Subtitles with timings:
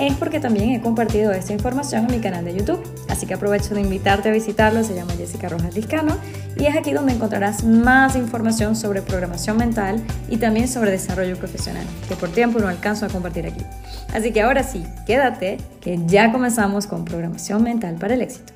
[0.00, 2.82] es porque también he compartido esta información en mi canal de YouTube.
[3.08, 6.16] Así que aprovecho de invitarte a visitarlo, se llama Jessica Rojas Discano
[6.56, 11.84] y es aquí donde encontrarás más información sobre programación mental y también sobre desarrollo profesional,
[12.08, 13.64] que por tiempo no alcanzo a compartir aquí.
[14.14, 18.49] Así que ahora sí, quédate, que ya comenzamos con programación mental para el éxito.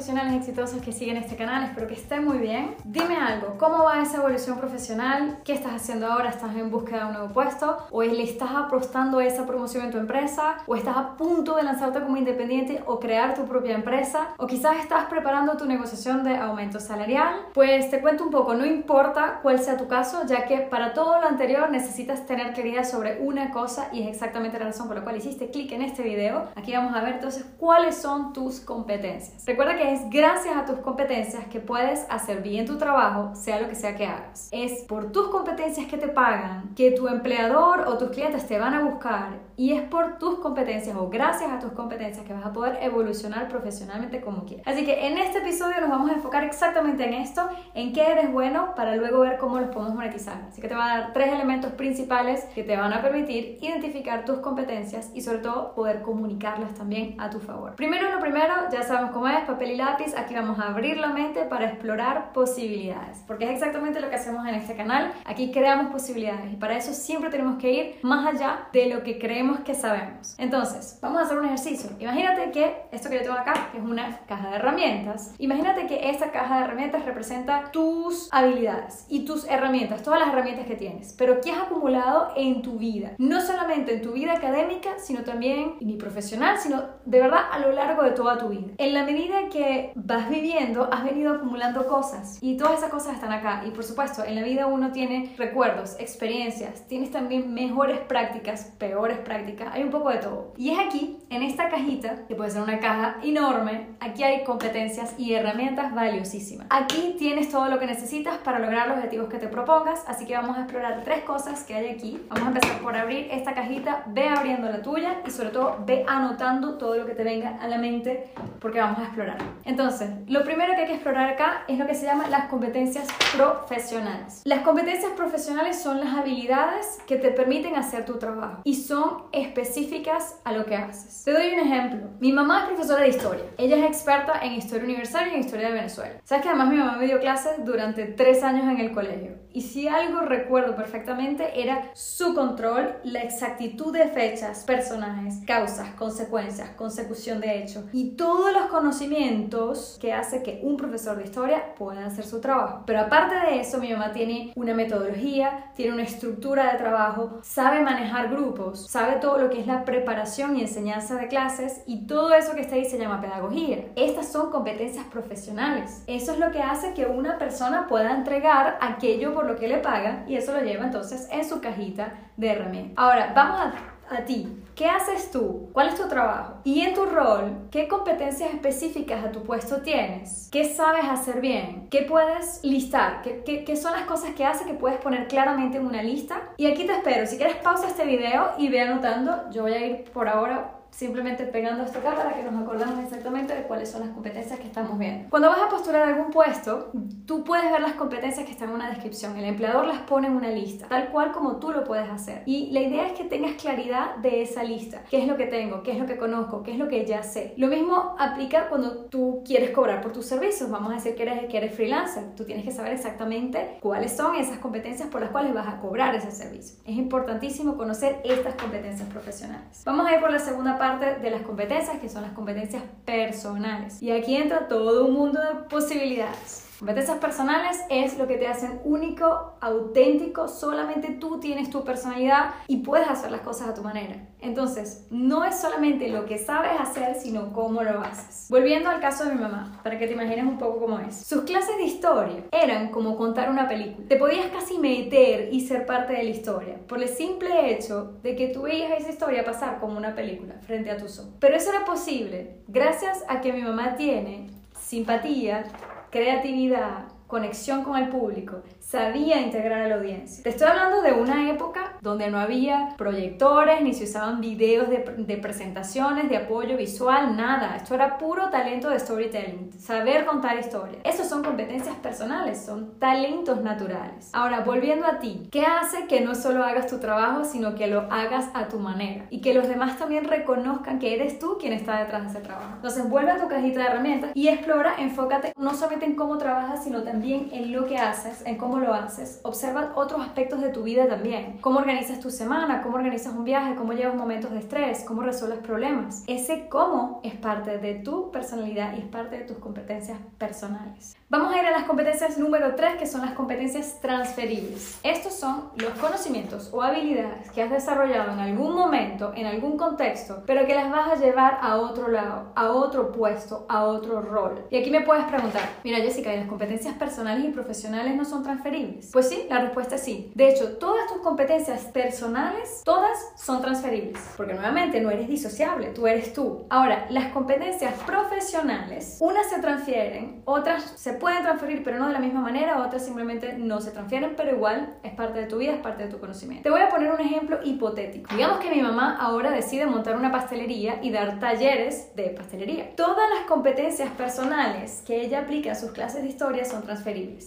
[0.00, 2.74] Profesionales exitosos que siguen este canal, espero que estén muy bien.
[2.84, 5.36] Dime algo, ¿cómo va esa evolución profesional?
[5.44, 6.30] ¿Qué estás haciendo ahora?
[6.30, 7.76] ¿Estás en búsqueda de un nuevo puesto?
[7.90, 10.56] ¿O le estás apostando a esa promoción en tu empresa?
[10.66, 14.28] ¿O estás a punto de lanzarte como independiente o crear tu propia empresa?
[14.38, 17.34] ¿O quizás estás preparando tu negociación de aumento salarial?
[17.52, 21.20] Pues te cuento un poco, no importa cuál sea tu caso, ya que para todo
[21.20, 25.02] lo anterior necesitas tener claridad sobre una cosa y es exactamente la razón por la
[25.02, 26.48] cual hiciste clic en este video.
[26.56, 29.44] Aquí vamos a ver entonces cuáles son tus competencias.
[29.44, 33.68] Recuerda que es gracias a tus competencias que puedes hacer bien tu trabajo, sea lo
[33.68, 34.48] que sea que hagas.
[34.52, 38.74] Es por tus competencias que te pagan, que tu empleador o tus clientes te van
[38.74, 42.52] a buscar y es por tus competencias o gracias a tus competencias que vas a
[42.52, 44.66] poder evolucionar profesionalmente como quieras.
[44.66, 48.32] Así que en este episodio nos vamos a enfocar exactamente en esto, en qué eres
[48.32, 50.40] bueno para luego ver cómo los podemos monetizar.
[50.48, 54.24] Así que te va a dar tres elementos principales que te van a permitir identificar
[54.24, 57.74] tus competencias y sobre todo poder comunicarlas también a tu favor.
[57.74, 61.08] Primero lo primero, ya sabemos como es, papel y lápiz, aquí vamos a abrir la
[61.08, 65.90] mente para explorar posibilidades, porque es exactamente lo que hacemos en este canal, aquí creamos
[65.90, 69.74] posibilidades y para eso siempre tenemos que ir más allá de lo que creemos que
[69.74, 70.34] sabemos.
[70.36, 71.90] Entonces, vamos a hacer un ejercicio.
[71.98, 76.10] Imagínate que esto que yo tengo acá, que es una caja de herramientas, imagínate que
[76.10, 81.14] esta caja de herramientas representa tus habilidades y tus herramientas, todas las herramientas que tienes,
[81.16, 85.76] pero que has acumulado en tu vida, no solamente en tu vida académica, sino también
[85.80, 88.72] ni profesional, sino de verdad a lo largo de toda tu vida.
[88.76, 93.32] En la medida que vas viviendo, has venido acumulando cosas y todas esas cosas están
[93.32, 93.62] acá.
[93.66, 99.18] Y por supuesto, en la vida uno tiene recuerdos, experiencias, tienes también mejores prácticas, peores
[99.18, 100.52] prácticas, hay un poco de todo.
[100.56, 105.14] Y es aquí, en esta cajita, que puede ser una caja enorme, aquí hay competencias
[105.18, 106.66] y herramientas valiosísimas.
[106.70, 110.34] Aquí tienes todo lo que necesitas para lograr los objetivos que te propongas, así que
[110.34, 112.20] vamos a explorar tres cosas que hay aquí.
[112.28, 116.04] Vamos a empezar por abrir esta cajita, ve abriendo la tuya y sobre todo ve
[116.06, 119.38] anotando todo lo que te venga a la mente porque vamos a explorar.
[119.64, 123.06] Entonces, lo primero que hay que explorar acá es lo que se llama las competencias
[123.34, 124.42] profesionales.
[124.44, 130.40] Las competencias profesionales son las habilidades que te permiten hacer tu trabajo y son específicas
[130.44, 131.24] a lo que haces.
[131.24, 132.08] Te doy un ejemplo.
[132.20, 133.44] Mi mamá es profesora de historia.
[133.58, 136.14] Ella es experta en historia universal y en historia de Venezuela.
[136.24, 139.32] ¿Sabes que además mi mamá me dio clases durante tres años en el colegio?
[139.52, 146.70] Y si algo recuerdo perfectamente era su control, la exactitud de fechas, personajes, causas, consecuencias,
[146.70, 152.06] consecución de hechos y todos los conocimientos que hace que un profesor de historia pueda
[152.06, 152.84] hacer su trabajo.
[152.86, 157.80] Pero aparte de eso, mi mamá tiene una metodología, tiene una estructura de trabajo, sabe
[157.80, 162.34] manejar grupos, sabe todo lo que es la preparación y enseñanza de clases y todo
[162.34, 163.86] eso que está ahí se llama pedagogía.
[163.96, 166.04] Estas son competencias profesionales.
[166.06, 169.78] Eso es lo que hace que una persona pueda entregar aquello por lo que le
[169.78, 172.94] pagan y eso lo lleva entonces en su cajita de herramientas.
[172.96, 174.64] Ahora, vamos a a ti.
[174.74, 175.70] ¿Qué haces tú?
[175.72, 176.54] ¿Cuál es tu trabajo?
[176.64, 180.48] Y en tu rol, ¿qué competencias específicas a tu puesto tienes?
[180.50, 181.88] ¿Qué sabes hacer bien?
[181.90, 183.22] ¿Qué puedes listar?
[183.22, 186.40] ¿Qué, qué, qué son las cosas que haces que puedes poner claramente en una lista?
[186.56, 187.26] Y aquí te espero.
[187.26, 189.48] Si quieres, pausa este video y ve anotando.
[189.50, 193.54] Yo voy a ir por ahora simplemente pegando esto acá para que nos acordemos exactamente
[193.54, 195.30] de cuáles son las competencias que estamos viendo.
[195.30, 196.90] Cuando vas a postular algún puesto,
[197.26, 199.36] tú puedes ver las competencias que están en una descripción.
[199.36, 202.42] El empleador las pone en una lista, tal cual como tú lo puedes hacer.
[202.46, 205.02] Y la idea es que tengas claridad de esa lista.
[205.08, 205.82] ¿Qué es lo que tengo?
[205.82, 206.62] ¿Qué es lo que conozco?
[206.62, 207.54] ¿Qué es lo que ya sé?
[207.56, 210.70] Lo mismo aplica cuando tú quieres cobrar por tus servicios.
[210.70, 212.34] Vamos a decir que eres, que eres freelancer.
[212.34, 216.14] Tú tienes que saber exactamente cuáles son esas competencias por las cuales vas a cobrar
[216.14, 216.76] ese servicio.
[216.84, 219.82] Es importantísimo conocer estas competencias profesionales.
[219.84, 224.02] Vamos a ir por la segunda parte de las competencias, que son las competencias personales.
[224.02, 226.69] Y aquí entra todo un mundo de posibilidades.
[226.80, 232.78] Competencias personales es lo que te hacen único, auténtico, solamente tú tienes tu personalidad y
[232.78, 234.16] puedes hacer las cosas a tu manera.
[234.40, 238.46] Entonces, no es solamente lo que sabes hacer, sino cómo lo haces.
[238.48, 241.16] Volviendo al caso de mi mamá, para que te imagines un poco cómo es.
[241.16, 244.08] Sus clases de historia eran como contar una película.
[244.08, 248.34] Te podías casi meter y ser parte de la historia, por el simple hecho de
[248.34, 251.34] que tú veías esa historia pasar como una película frente a tus ojos.
[251.40, 254.48] Pero eso era posible gracias a que mi mamá tiene
[254.80, 255.64] simpatía,
[256.10, 260.42] creatividad, conexión con el público, sabía integrar a la audiencia.
[260.42, 264.98] Te estoy hablando de una época donde no había proyectores, ni se usaban videos de,
[265.16, 267.76] de presentaciones, de apoyo visual, nada.
[267.76, 271.00] Esto era puro talento de storytelling, saber contar historias.
[271.04, 274.30] Esas son competencias personales, son talentos naturales.
[274.32, 278.00] Ahora, volviendo a ti, ¿qué hace que no solo hagas tu trabajo, sino que lo
[278.10, 279.26] hagas a tu manera?
[279.30, 282.72] Y que los demás también reconozcan que eres tú quien está detrás de ese trabajo.
[282.74, 286.82] Entonces, vuelve a tu cajita de herramientas y explora, enfócate no solamente en cómo trabajas,
[286.82, 289.40] sino también en lo que haces, en cómo lo haces.
[289.42, 291.58] Observa otros aspectos de tu vida también.
[291.60, 295.58] Cómo organizas tu semana, cómo organizas un viaje, cómo llevas momentos de estrés, cómo resuelves
[295.58, 296.24] problemas.
[296.26, 301.16] Ese cómo es parte de tu personalidad y es parte de tus competencias personales.
[301.28, 304.98] Vamos a ir a las competencias número 3, que son las competencias transferibles.
[305.02, 310.42] Estos son los conocimientos o habilidades que has desarrollado en algún momento, en algún contexto,
[310.46, 314.66] pero que las vas a llevar a otro lado, a otro puesto, a otro rol.
[314.70, 318.42] Y aquí me puedes preguntar, mira Jessica, ¿y las competencias personales y profesionales no son
[318.42, 319.10] transferibles?
[319.12, 320.30] Pues sí, la respuesta es sí.
[320.34, 326.06] De hecho, todas tus competencias personales, todas son transferibles, porque nuevamente no eres disociable, tú
[326.06, 326.66] eres tú.
[326.70, 332.20] Ahora, las competencias profesionales, unas se transfieren, otras se pueden transferir, pero no de la
[332.20, 335.80] misma manera, otras simplemente no se transfieren, pero igual es parte de tu vida, es
[335.80, 336.62] parte de tu conocimiento.
[336.62, 338.34] Te voy a poner un ejemplo hipotético.
[338.34, 342.94] Digamos que mi mamá ahora decide montar una pastelería y dar talleres de pastelería.
[342.94, 346.99] Todas las competencias personales que ella aplica a sus clases de historia son transferibles.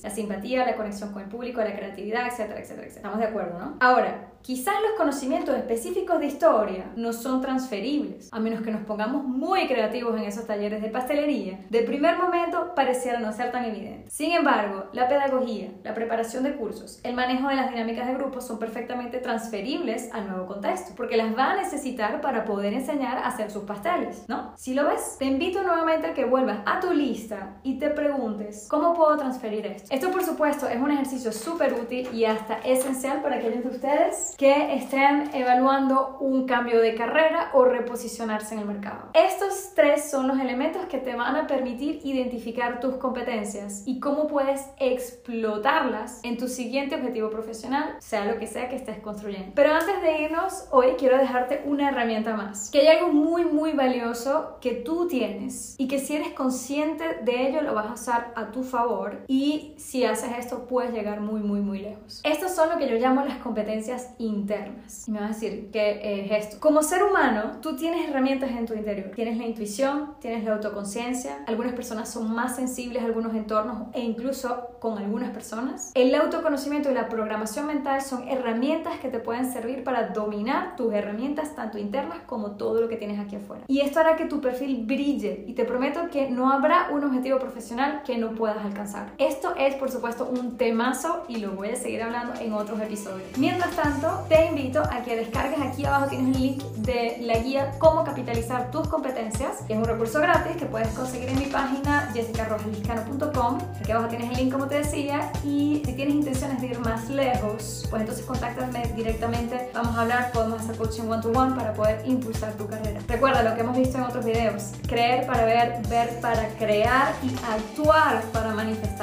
[0.03, 2.95] La simpatía, la conexión con el público, la creatividad, etcétera, etcétera, etcétera.
[2.95, 3.77] Estamos de acuerdo, ¿no?
[3.79, 9.23] Ahora, Quizás los conocimientos específicos de historia no son transferibles, a menos que nos pongamos
[9.23, 11.61] muy creativos en esos talleres de pastelería.
[11.69, 14.09] De primer momento pareciera no ser tan evidente.
[14.09, 18.45] Sin embargo, la pedagogía, la preparación de cursos, el manejo de las dinámicas de grupos
[18.45, 23.27] son perfectamente transferibles al nuevo contexto, porque las va a necesitar para poder enseñar a
[23.27, 24.51] hacer sus pasteles, ¿no?
[24.57, 28.67] Si lo ves, te invito nuevamente a que vuelvas a tu lista y te preguntes,
[28.69, 29.93] ¿cómo puedo transferir esto?
[29.93, 34.35] Esto, por supuesto, es un ejercicio súper útil y hasta esencial para aquellos de ustedes
[34.37, 39.09] que estén evaluando un cambio de carrera o reposicionarse en el mercado.
[39.13, 44.27] Estos tres son los elementos que te van a permitir identificar tus competencias y cómo
[44.27, 49.51] puedes explotarlas en tu siguiente objetivo profesional, sea lo que sea que estés construyendo.
[49.55, 53.73] Pero antes de irnos, hoy quiero dejarte una herramienta más, que hay algo muy muy
[53.73, 58.33] valioso que tú tienes y que si eres consciente de ello lo vas a usar
[58.35, 62.21] a tu favor y si haces esto puedes llegar muy muy muy lejos.
[62.23, 65.07] Estos son lo que yo llamo las competencias internas.
[65.07, 66.59] Y me vas a decir, ¿qué es esto?
[66.59, 69.11] Como ser humano, tú tienes herramientas en tu interior.
[69.15, 71.43] Tienes la intuición, tienes la autoconciencia.
[71.47, 75.91] Algunas personas son más sensibles a algunos entornos e incluso con algunas personas.
[75.95, 80.93] El autoconocimiento y la programación mental son herramientas que te pueden servir para dominar tus
[80.93, 83.63] herramientas tanto internas como todo lo que tienes aquí afuera.
[83.67, 87.39] Y esto hará que tu perfil brille y te prometo que no habrá un objetivo
[87.39, 89.12] profesional que no puedas alcanzar.
[89.17, 93.37] Esto es por supuesto un temazo y lo voy a seguir hablando en otros episodios.
[93.37, 97.71] Mientras tanto, te invito a que descargues aquí abajo tienes el link de la guía
[97.79, 103.57] Cómo capitalizar tus competencias, es un recurso gratis que puedes conseguir en mi página jessicarojaliscano.com.
[103.79, 107.09] Aquí abajo tienes el link como te decía y si tienes intenciones de ir más
[107.09, 111.73] lejos, pues entonces contáctame directamente, vamos a hablar, podemos hacer coaching one to one para
[111.73, 112.99] poder impulsar tu carrera.
[113.07, 117.33] Recuerda lo que hemos visto en otros videos, creer para ver, ver para crear y
[117.51, 119.02] actuar para manifestar.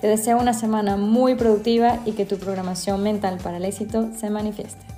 [0.00, 4.30] Te deseo una semana muy productiva y que tu programación mental para el éxito se
[4.30, 4.97] manifieste.